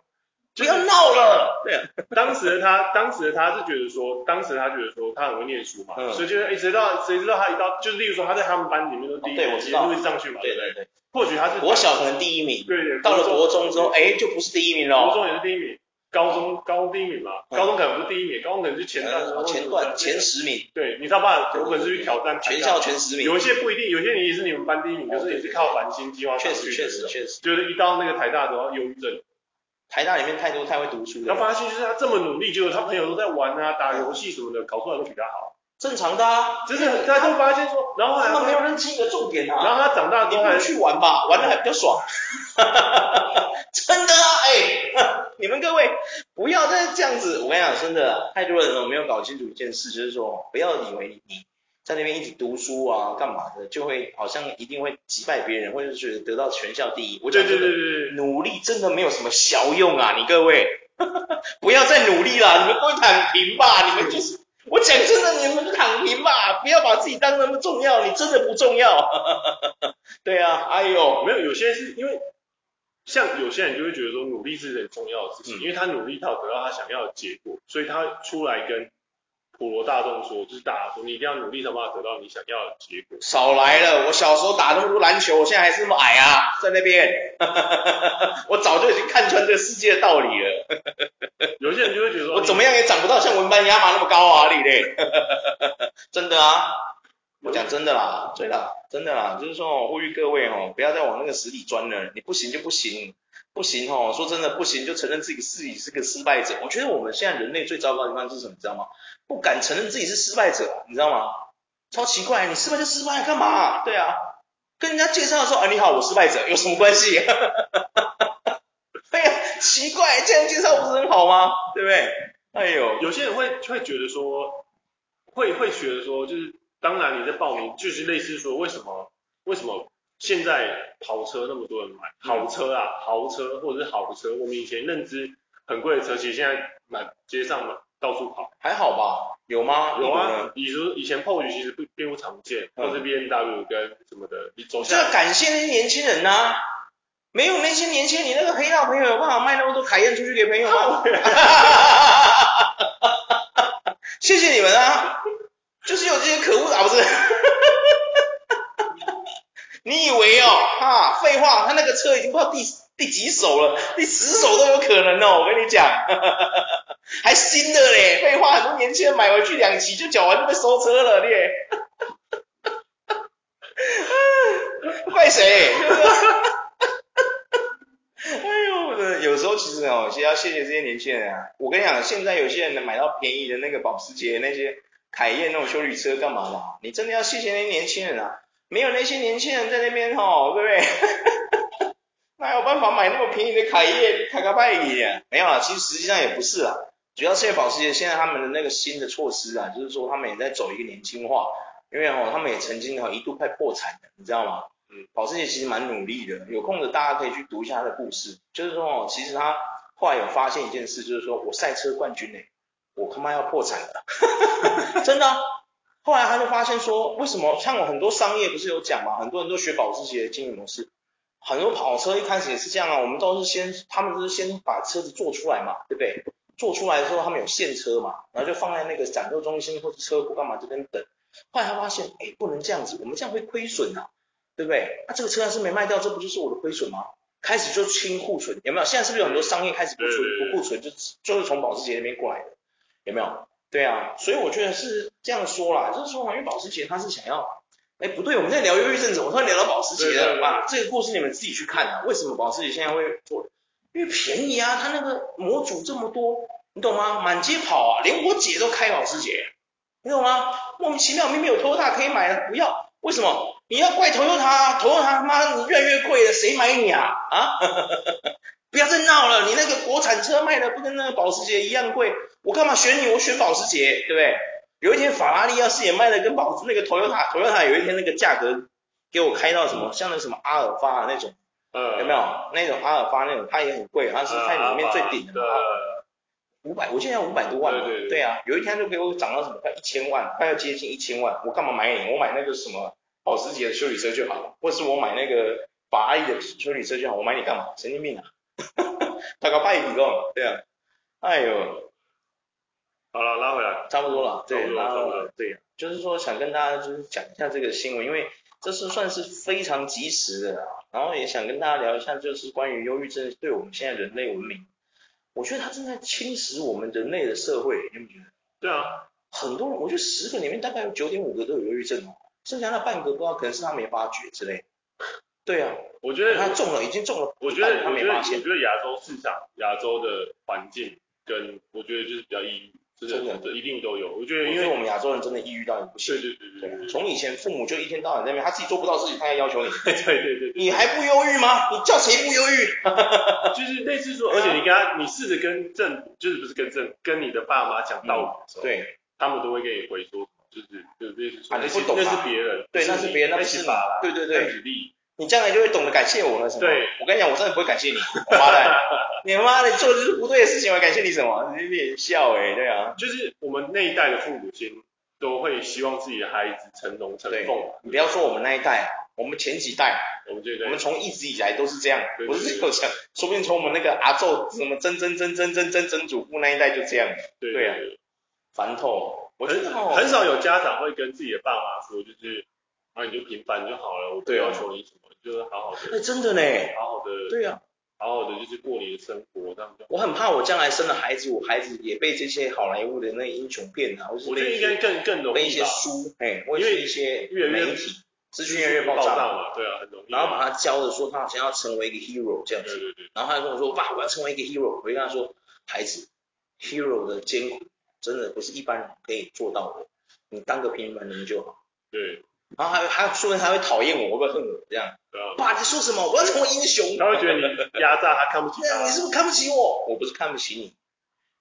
[0.56, 1.62] 不要闹了。
[1.64, 1.80] 对啊，
[2.14, 10.88] 当时的他，当时的他是觉得说，当时他觉得说他很会念书嘛，嗯、所以就哎，谁知道谁知道他一到，就是例如说他在他们班里面都第一名，对，我知道，会上去嘛，对对对。
[11.12, 15.06] 或许他是国小可能第一名，对对，到了国中之后，哎，就不是第一名了。
[15.06, 15.78] 国中也是第一名，
[16.10, 20.68] 高中高中第一名嘛，高中可能不是第一名，高中可能是前段，前段前十名。
[20.74, 21.52] 对，你知道吧？
[21.54, 23.24] 有本事去挑战全校前十名。
[23.24, 26.72] 有一些不一定，有些你也是你们班第一名，可是也是靠繁星计划上去的。
[26.72, 29.20] 确实确实确实，就是一到那个台大之后，忧郁症。
[29.88, 35.56] 台大里面太多太会读书的，他发现就是他这么努力，结果他朋友都在玩啊，打游戏什么的，考出来都比他好。
[35.80, 39.64] 正常的啊，就是他就发现说，然后他们没有认清一个重点啊。
[39.64, 42.00] 然后他长大之后还去玩吧，玩的还比较爽。
[43.72, 45.90] 真的啊，哎， 你们各位
[46.34, 51.44] 不要再这样子，我跟你讲，真的，太多人了没有搞清楚一件事，就是说不要以为你。
[51.82, 57.20] 在那边一直读书啊，干嘛的，就会好像一定会击败别人，或者是觉得得到全校第一。
[57.24, 57.48] 我觉得
[58.14, 60.14] 努力真的没有什么效用啊！
[60.16, 60.68] 你各位
[61.60, 63.66] 不要再努力了，你们都躺平吧！
[63.88, 64.38] 你们就是
[64.70, 69.10] 我讲真的，你们就躺平吧，不要把自己当那么重要，你真的不重要。
[70.24, 72.20] 对啊，哎呦，没有，有些是因为
[73.04, 78.90] 像有些人就会觉得说努力是很重要的事情，嗯、因为他努力到得到他想要的结果，所以他出来跟。
[79.60, 83.18] 普罗大众说，就是大家说，你一定要努力，才办法得到你想要的结果。
[83.20, 87.36] 少来了，我小时候打那么多篮球，我现在还是那么矮啊，在那边，
[88.48, 90.66] 我早就已经看穿这个世界的道理了。
[91.58, 94.96] 有些人就会觉得说，我怎么样也长不到像文班亚马那么高啊，你嘞？
[96.10, 96.72] 真的啊，
[97.42, 103.14] 我讲真的啦，对啦，真的啦，就是说，我呼吁各位哦，不要再往那个死里钻了，你不行就不行。
[103.52, 106.58] 不行哦，说真的不行，就承认自己自己是个失败者。
[106.62, 108.54] 我觉得我们现在人类最糟糕的地方是什么？
[108.54, 108.86] 你知道吗？
[109.26, 111.32] 不敢承认自己是失败者，你知道吗？
[111.90, 113.82] 超奇怪，你失败就失败，干嘛？
[113.84, 114.14] 对啊，
[114.78, 117.18] 跟人家介绍说啊，你好，我失败者，有什么关系？
[119.10, 121.50] 哎呀，奇怪，这样介绍不是很好吗？
[121.74, 122.14] 对不对？
[122.52, 124.64] 哎呦，有些人会会觉得说，
[125.26, 129.12] 会会觉得说，就是当然你在报名，就是类似说，为什么
[129.44, 132.12] 为什么现在跑车那么多人买？
[132.20, 135.30] 好车啊，豪车或者是好车，我们以前认知
[135.66, 139.38] 很贵的车，其实现在满街上嘛，到处跑，还好吧？
[139.46, 139.96] 有吗？
[139.98, 145.02] 有啊，以如以前 Porsche 其实不并不常见，或是 BMW 跟什么的，你走下来。
[145.02, 146.54] 这要感谢那些年轻人呐、啊，
[147.32, 151.02] 没有那些年轻人，你那个黑道朋友有办法卖那么多凯宴出去给朋友吗？
[154.20, 155.22] 谢谢你们啊，
[155.86, 157.02] 就是有这些可恶的啊，不是？
[159.84, 160.46] 你以为哦，
[160.78, 162.62] 哈，废话，他那个车已经不知道第
[162.96, 165.84] 第几手了，第十手都有可能哦，我跟你讲。
[167.24, 171.50] 还新的嘞，废话，很多年轻人买回去两期就缴完就被收车了，你也，
[175.10, 175.72] 怪谁？
[178.22, 178.38] 哎
[178.68, 181.48] 呦，有时候其实哦，其实要谢谢这些年轻人啊。
[181.58, 184.76] 我跟你讲，现在有些人能买到便宜的那个保时捷、那些
[185.10, 186.62] 凯宴那种休旅车干嘛的？
[186.82, 188.40] 你真的要谢谢那些年轻人啊！
[188.70, 191.92] 没有那些年轻人在那边哦，对不对？
[192.38, 195.20] 哪有办法买那么便宜的凯宴、凯卡拜伊啊？
[195.28, 196.74] 没有啦，其实实际上也不是啦。
[197.16, 201.48] 主要是保时捷现在他们的那个新的措施啊，就是说他们也在走一个年轻化，
[201.92, 204.62] 因为哦，他们也曾经哈一度快破产的，你知道吗？
[204.88, 209.56] 嗯，保时捷其实蛮努力的，有空的大家可以去读一下他的故事，就是说哦，其实他
[209.96, 212.38] 后来有发现一件事，就是说我赛车冠军呢，
[212.94, 214.04] 我他妈要破产了，
[215.04, 215.26] 真的。
[216.02, 220.88] 后来他就发现说，为什么像我很多商业不是有讲嘛，很多人都学保时捷的经营模式，
[221.38, 226.24] 很多跑车一开始也是这样啊，我们都是先，他们都是先把车子做出来嘛，对不对？
[226.56, 231.02] 做出来的时候，他们有现车嘛，然后就放在那个展售中心或者车库干嘛这边等。
[231.52, 234.08] 后来他发现，哎，不能这样子，我们这样会亏损啊，
[234.56, 235.04] 对不对？
[235.06, 237.04] 那、啊、这个车要是没卖掉，这不就是我的亏损吗？
[237.40, 238.84] 开始就清库存，有没有？
[238.84, 240.90] 现在是不是有很多商业开始不存不库存，就
[241.22, 242.50] 就是从保时捷那边过来的，
[243.04, 243.46] 有没有？
[243.70, 247.62] 对啊，所以我觉得是这样说啦，就是说，因为保时捷他是想要，
[247.98, 250.44] 哎，不对，我们在聊忧郁症，怎么突然聊到保时捷了？
[250.44, 253.46] 啊，这个故事你们自己去看啊，为什么保时捷现在会做？
[253.92, 257.20] 因为便宜啊，它那个模组这么多，你懂吗？
[257.20, 259.44] 满街跑啊，连我姐都开保时捷，
[260.02, 260.52] 你懂吗？
[260.78, 263.56] 莫名其妙，明明有 Toyota 可以买的，不要，为什么？
[263.68, 267.08] 你要怪 Toyota，Toyota 他妈你越来越贵了，谁买你啊？
[267.30, 267.58] 啊？
[268.72, 273.12] 不要再闹了，你那个国产车卖的不跟那个保时捷一样贵，我干嘛选你？
[273.12, 274.36] 我选保时捷，对不对？
[274.80, 278.68] 有一天法拉利要是也卖的跟保那个 Toyota，Toyota 有一天那个价格
[279.12, 281.34] 给我开到什么，像那什么阿尔法那种。
[281.72, 282.18] 呃，有没有
[282.52, 285.46] 那种阿尔法那种，它也很贵，它是在里面最顶的嘛，
[286.62, 292.10] 五百，我现在要五百多万嘛，对，对，对，对啊，有一天就给我涨到什么快一千万，快要接近一千万，我干嘛买你？
[292.12, 297.68] 我买那个什么保时捷的修理车就好了，或是我买那个法拉利的修理车就好，我买你干嘛？
[297.76, 298.24] 神经病啊！
[299.38, 300.58] 他搞拜比咯，对啊，
[301.20, 301.89] 哎呦，
[303.12, 308.28] 好了，拉回来，差不多了，对，拉回来，对，就是说想跟大家就是讲一下这个新闻，因为
[308.60, 310.68] 这是算是非常及时的。
[310.92, 314.66] 然后也想跟大家聊一下，就是关于忧郁症对我们现在人类文明，
[315.34, 318.32] 我觉得它正在侵蚀我们人类的社会，你有没有觉得？
[318.58, 324.64] 对啊，很多人，我觉得十个里面大概有九点五个都有忧郁症哦，剩下那半个不知道可能是他没发觉之类。
[325.44, 328.38] 对啊，我觉得他中了，已经中了，我觉得他没发现。
[328.40, 332.72] 我觉得亚洲市场、亚洲的环境跟我觉得就是比较抑郁。
[333.08, 334.12] 真的，这一定都有。
[334.14, 336.14] 我觉得，因为我们亚洲人真的抑郁到你不行。
[336.14, 336.88] 对对对对。
[336.88, 339.70] 从以前父母就一天到晚在那边，他自己做不到事情，他还要求你。
[339.84, 340.52] 对对对。
[340.54, 341.70] 你还不忧郁吗？
[341.72, 342.66] 你叫谁不忧郁？
[343.56, 353.66] 就是类似说，而且你跟他，你试着跟正，就是不是跟正，跟你的爸妈讲道理的时候，对，他们都会给你回说，就是就是类似说，你不懂，那是别人，对，那是别人，那不是你。
[354.02, 354.52] 对对对。
[354.52, 354.92] 举例。
[355.20, 356.60] 你将来就会懂得感谢我了，什么？
[356.60, 357.98] 对，我跟你讲，我真的不会感谢你，
[358.32, 358.74] 妈的，
[359.26, 361.54] 你妈的，做的就是不对的事情，我感谢你什么？
[361.58, 364.82] 你脸笑哎，对啊，就是我们那一代的父母亲
[365.20, 367.70] 都会希望自己的孩子成龙成凤。
[367.82, 377.08] 你不要说我们那一代，我们前几代，我们这代，我们从一直以来都是这样，不是只有这样，说不定从我们那个阿昼什么曾曾曾曾曾曾曾祖父那一代就这样。
[377.38, 377.76] 对对啊，
[378.54, 379.62] 烦透，我很
[379.94, 382.46] 很少有家长会跟自己的爸妈说，就是
[383.00, 385.00] 啊你就平凡就好了，我不要求你什么。
[385.22, 386.40] 就是好好的，哎，真的呢，
[386.78, 387.60] 好好的，对呀，
[387.98, 389.76] 好好的就是过你的生活这样。
[389.90, 397.92] 我很怕我将来生了孩子，我孩子也被这些好莱坞的那英雄片啊，或是我觉得应该更更容易被一些书，哎，或是一些媒体
[398.30, 400.10] 资讯越来越爆炸嘛，对啊，很容易。
[400.10, 403.10] 然后把他教的说他好像要成为一个 hero 这样子，对对对。
[403.12, 404.80] 然后他就跟我说，爸，我要成为一个 hero。
[404.82, 405.34] 我就跟他说，
[405.66, 406.08] 孩子
[406.58, 407.60] ，hero 的艰苦
[408.00, 409.86] 真的不是一般人可以做到的，
[410.30, 411.62] 你当个平凡人就好。
[411.90, 412.22] 对。
[412.56, 414.96] 然后还还说明他会讨厌我，会不会恨我这样？
[415.38, 416.10] 爸，你说什么？
[416.10, 416.96] 我要成为英雄。
[416.98, 418.82] 他会觉得你压榨他，看不起他。
[418.82, 419.86] 你是不是看不起我？
[419.88, 420.74] 我不是看不起你，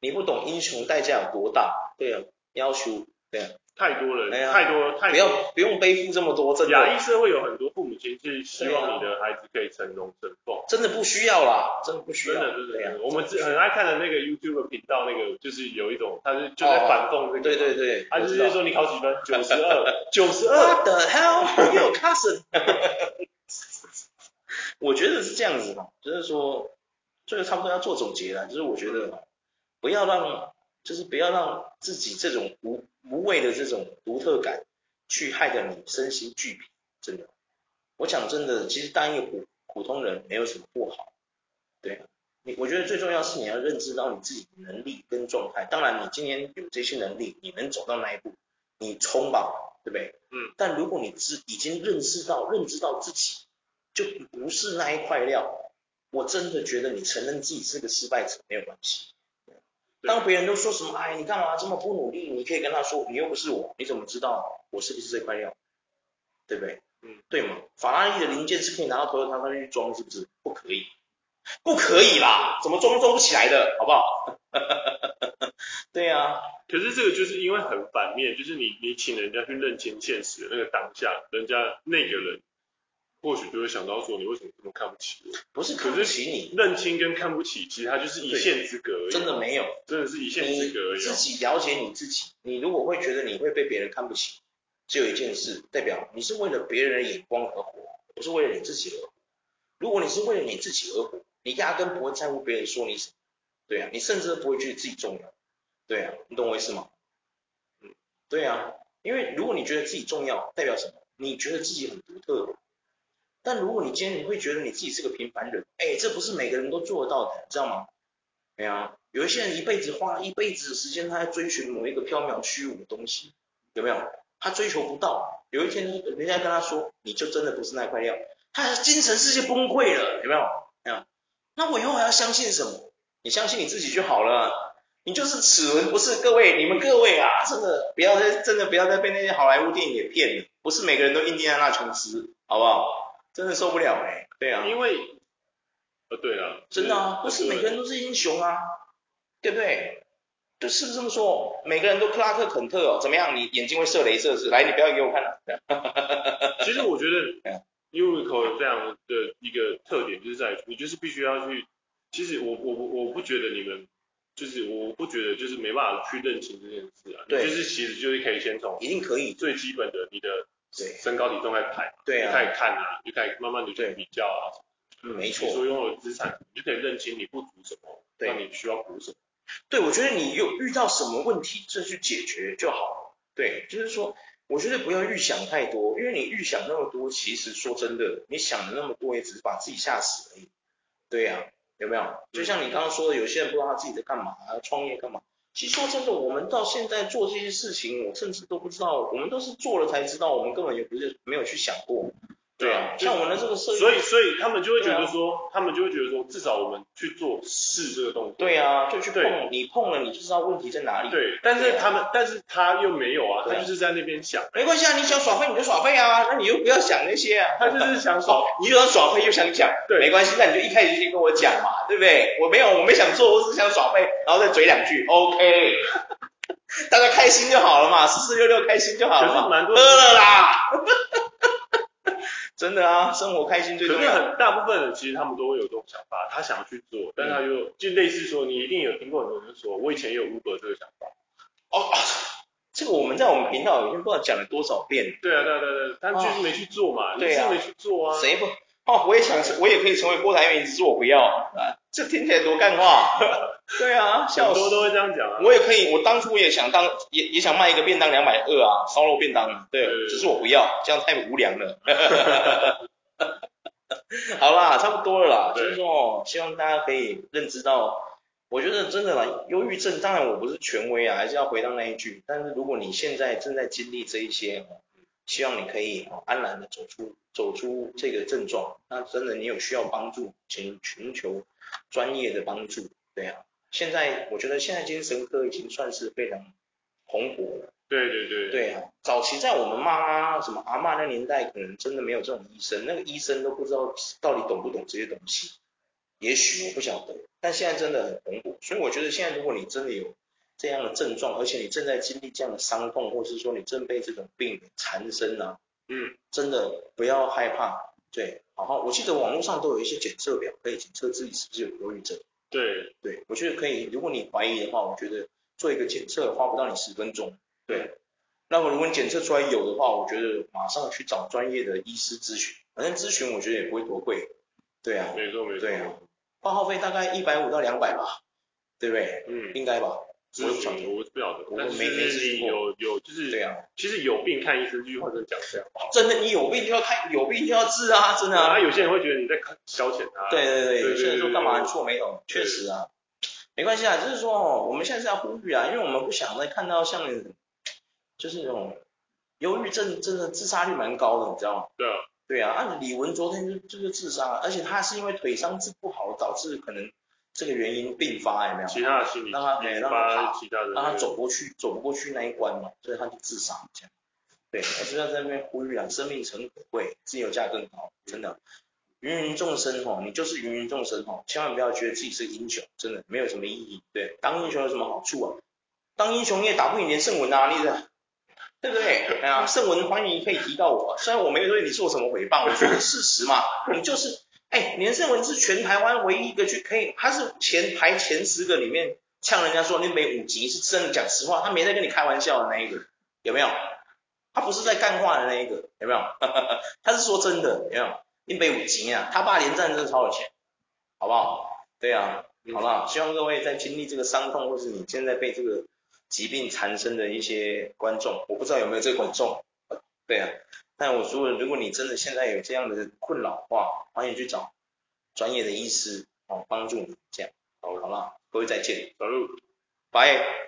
[0.01, 1.75] 你不懂英雄代价有多大。
[1.97, 2.21] 对啊，
[2.53, 3.49] 要求对啊。
[3.79, 6.73] 太多了，太多，太多，不要不用背负这么多，真的。
[6.73, 12.35] 亚裔社会有很多父母亲是希望你的孩子可以成龙成凤，真的不需要啦，真的不需要。
[12.35, 12.99] 真的，真的。
[13.01, 17.41] 我们很爱看的那个 YouTube 频道，那个就是有一种，他是就在反讽那个。
[17.41, 18.05] 对对对。
[18.09, 19.15] 他就是说你考几分？
[19.25, 20.57] 九十二，九十二。
[20.57, 21.73] What the hell?
[21.73, 22.41] Your cousin？
[24.79, 26.69] 我觉得是这样子嘛，就是说，
[27.25, 29.23] 这个差不多要做总结了，就是我觉得
[29.79, 30.51] 不要让。
[30.81, 34.63] 就是不要让自己这种无无谓的这种独特感
[35.07, 36.59] 去害得你身心俱疲，
[37.01, 37.27] 真的。
[37.97, 41.11] 我讲真的，其实当一个普普通人没有什么不好，
[41.81, 42.01] 对。
[42.41, 45.67] 你我觉得最重要是你要认知到你自己的能力跟状态。
[45.69, 48.33] 当然，你今天有这些能力，你能走到那一步，
[48.77, 49.51] 你冲吧，
[49.83, 50.15] 对不对？
[50.31, 50.53] 嗯。
[50.55, 53.35] 但如果你知已经认识到认知到自己
[53.93, 55.73] 就不是那一块料，
[56.11, 59.13] 我真的觉得你承认自己是个失败者没有关系。
[60.01, 62.29] 当别人都说什么，哎，你干嘛这么不努力？
[62.29, 65.55] 你可以跟他说，你又不是我，你怎么知道我是不是这块料？
[66.47, 66.81] 对不对？
[67.01, 67.57] 嗯，对吗？
[67.77, 70.27] 法拉利的零件是可以拿到 Toyota 上去装，是不是？
[70.41, 70.85] 不可以，
[71.63, 74.39] 不可以啦，怎么装都装不起来的，好不好？
[75.93, 76.41] 对呀、啊。
[76.67, 82.41] 可是这个就是因为很反面，就是你你请人家去认清现实的那个当下，人家那个人。
[83.21, 85.31] 或许就会想到说，你为什么这么看不起我？
[85.51, 89.11] 不是看不起你，认清跟看不起，其实它就是一线之隔而已。
[89.11, 91.01] 真的没有，真的是一线之隔而已。
[91.01, 94.39] 自己了解你自己，你如果会觉得你会被别人看不起，
[94.87, 97.79] 只有一件事，代表你是为了别人的眼光而活，
[98.15, 99.13] 不是为了你自己而活。
[99.79, 103.13] 如果你是为了你自己而活，你压根不会在乎别人说你什么。
[103.67, 105.33] 对啊，你甚至都不会觉得自己重要。
[105.87, 106.89] 对啊，你懂我意思吗？
[107.81, 107.93] 嗯，
[108.29, 110.93] 对啊，因为如果你觉得自己重要，代表什么？
[111.17, 112.55] 你觉得自己很独特。
[113.43, 117.87] 但如果你今天你会觉得你自己是个平凡人，哎，这不是每个人都做得到的，你知道吗？
[118.55, 123.33] 没有啊，有一些人一辈子花一辈子的时间，他在追寻某一个缥缈虚无的东西，
[123.73, 123.95] 有没有？
[124.41, 128.15] 他追求不到，有一天人家跟他说，你就真的不是那块料，
[128.53, 130.41] 他的精神世界崩溃了，有没有？
[130.83, 131.03] 没有。
[131.55, 132.91] 那我以后还要相信什么？
[133.21, 134.73] 你相信你自己就好了，
[135.03, 143.08] 你就是齿轮，不是各位，你们各位啊，真的不要再真的不要再被那些好莱坞电影给骗了，不是每个人都印第安纳琼斯，好不好？
[143.39, 144.97] 真的受不了哎、欸，对啊，因为，
[146.09, 148.57] 呃，对啊，真的啊，不是每个人都是英雄啊，
[149.41, 150.03] 对不对？
[150.59, 151.61] 就，是不是这么说？
[151.63, 153.37] 每个人都克拉克肯特哦，怎么样？
[153.37, 154.49] 你眼睛会射镭射是？
[154.49, 155.39] 来，你不要给我看了。
[156.65, 157.61] 其实我觉得
[157.93, 161.65] ，Yuriko 有这样的一个特点，就是在于你就是必须要去，
[162.11, 163.87] 其实我我我不觉得你们，
[164.35, 170.27] 就是我不觉得就是没办法去认清这件事啊，对，就是其实就是可以先从一定可以最基本的你的。
[170.77, 174.53] 对，身高体重在排，对啊，就开始看啊，就开始慢慢的去比较啊，
[175.03, 179.17] 嗯，没错，你所拥有的资产，你就可以认清你不足什么，对，那你需要补什么。
[179.67, 183.17] 对，我觉得你有遇到什么问题，就去解决就好了。
[183.33, 184.15] 对，就是说，
[184.47, 190.49] 我觉得不要预想太多，因为你预想那么多，其实说真的，你想的那么多，也只是把自己吓死而已。
[191.09, 192.03] 对呀，有没有？
[192.31, 195.21] 就像你刚刚说的，有些人不知道他自己在干嘛，创业干嘛。
[195.53, 202.11] 其实说真的，我们到现在做这些事情，我甚至都不知道，我们都是做了才知道，我们根本也不是没有去想过。
[202.59, 208.35] 对啊，像我们的这个设计，所以所以他们就会觉得说，啊、他们就会觉得说，至少我们去做试这个动作。
[208.37, 211.09] 对啊，就去碰，你碰了，你就知道问题在哪里。
[211.09, 214.43] 对，但是他们，啊、但是他又没有啊，他就是在那边想。
[214.53, 217.47] 没关系啊，你想耍废你就耍废啊，那你又不要想那些啊。
[217.57, 222.37] 他就是想 耍，你又要耍废又想讲，对，没关系，那你就一开始就先跟我讲嘛，对不对？
[222.41, 225.75] 我没有，我没想做，我只想耍废，然后再嘴两句，OK。
[226.91, 230.69] 大家开心就好了嘛，四四六六开心就好了嘛，蛮多喝了啦。
[232.59, 234.01] 真的啊，生活开心最重要。
[234.01, 241.07] 可是很大部分人其实他们都会有这种想法，他想要去做，但他又就类似说，你一定有听过很多人说，我以前也有 Uber 这个想法。
[241.69, 241.87] 哦，
[242.75, 245.17] 这个我们在我们频道已经不知道讲了多少遍。
[245.21, 248.19] 对啊，对啊，对啊，但就是没去做嘛，你是没去做啊。
[248.19, 248.45] 谁不？
[248.91, 251.78] 哦，我也想成，我也可以成为郭台铭，只是我不要啊。
[251.91, 253.19] 这听起来多干话。
[253.77, 255.37] 对啊，很多都会这样讲啊。
[255.43, 259.67] 我也可以，我当初也想当，也也想卖一个便当两百二啊，烧肉便当。
[259.69, 261.79] 对，只是我不要，这样太无良了。
[264.39, 265.53] 好啦，差不多了啦。
[265.55, 268.01] 就是说，希望大家可以认知到，
[268.49, 272.23] 我觉得真的啦，忧郁症，当然我不是权威啊，还是要回到那一句。
[272.25, 274.65] 但是如果你现在正在经历这一些，
[275.27, 278.77] 希望你可以安然的走出走出这个症状。
[278.89, 281.43] 那真的你有需要帮助，请寻求
[281.89, 282.89] 专业的帮助。
[283.15, 283.43] 对啊。
[283.71, 286.39] 现在我觉得现在精神科已经算是非常
[287.05, 288.49] 蓬勃了，对对对。
[288.51, 295.59] 对啊，早期在我们妈妈什么阿嬷那年代，可能真的没有这种医生，那个医生都不知道到底懂不懂这些东西。
[296.17, 300.15] 也许我不晓得，但现在真的很蓬勃，所以我觉得现在如果你真的有
[300.57, 312.19] 这样的症状，而且你正在经历这样的伤痛，或是说你正被这种病缠身啊，嗯，真的不要害怕，对，然后，我记得网络上都有一些检测表，可以检测自己是不是有忧郁症。
[312.49, 317.37] 对，对，我觉得可以，如果你怀疑的话，我觉得做一个检测花不到你十分钟，
[317.67, 317.95] 对。
[318.51, 324.27] 那么如果你检测出来有的话，我觉得马上去找专业的医师咨询，反正咨询我觉得也不会多贵，
[324.81, 325.93] 对啊，没错没错，对啊。
[326.41, 328.23] 报号费大概一百五到两百吧，
[328.79, 329.23] 对不对？
[329.27, 329.99] 嗯，应该吧。
[330.37, 331.45] 我不晓得，我是不晓得。
[331.49, 332.47] 我没没。
[332.47, 335.67] 有有就是对啊，其实有病看医生这句话真的讲这样。
[335.91, 338.59] 真的，你有病就要看，有病就要治啊，真的啊。
[338.59, 340.29] 有些人会觉得你在消遣他。
[340.29, 342.23] 对对对，有些人说干嘛做没有？
[342.27, 342.87] 确实啊，
[343.55, 347.09] 没关系啊，就是说哦，我们现在是要呼吁啊，因为我们不想再看到像
[348.17, 348.77] 就是那种
[349.39, 351.65] 忧郁症，真的自杀率蛮高的，你知道吗？
[351.75, 351.95] 对啊。
[352.27, 356.91] 对啊，按李玟昨天就就是自杀，而且他是因为腿伤治不好，导致可能
[357.39, 358.67] 这个原因并发，有没有？
[358.67, 363.91] 其他的心理让他哎让他其他的让他走过去走不过去那一关嘛，所以他就自杀这样。
[364.51, 368.37] 对，我就要在那边呼吁啊，生命诚可贵，自由价更高，真的。
[368.99, 373.81] 芸芸众生吼，你就是芸芸众生吼，千万不要觉得自己是英雄，真的没有什么意义。
[373.93, 375.37] 对，当英雄有什么好处啊？
[375.95, 377.87] 当英雄你也打不赢连胜文啊，你的。
[378.61, 379.21] 对不对？
[379.21, 383.41] 哎呀，盛文欢迎可以提到我，虽然我没有对你做什么诽谤，我说的事实嘛。
[383.73, 384.19] 你就是，
[384.49, 392.83] 哎，连胜文是全台湾唯一一个去可以，他是前排前十个里面呛人家说你北五级是真的讲实话，他没在跟你开玩笑的那一个，
[393.23, 393.47] 有没有？
[394.33, 395.99] 他不是在干话的那一个，有没有？
[396.83, 397.99] 他是说真的，有没有？
[398.25, 400.27] 你北五级啊，他爸连战真的超有钱，
[400.99, 401.65] 好不好？
[401.79, 402.87] 对啊，好不好？
[402.87, 405.63] 希望各位在经历这个伤痛，或是你现在被这个。
[406.09, 409.45] 疾病缠身的一些观众，我不知道有没有这个观众，
[410.09, 410.27] 对啊，
[410.75, 414.55] 但我说，如果你真的现在有这样的困扰的话，欢迎去找
[415.13, 417.31] 专业的医师哦，帮助你这样，
[417.61, 419.27] 好，好了，各位再见，走路，
[419.91, 420.47] 拜。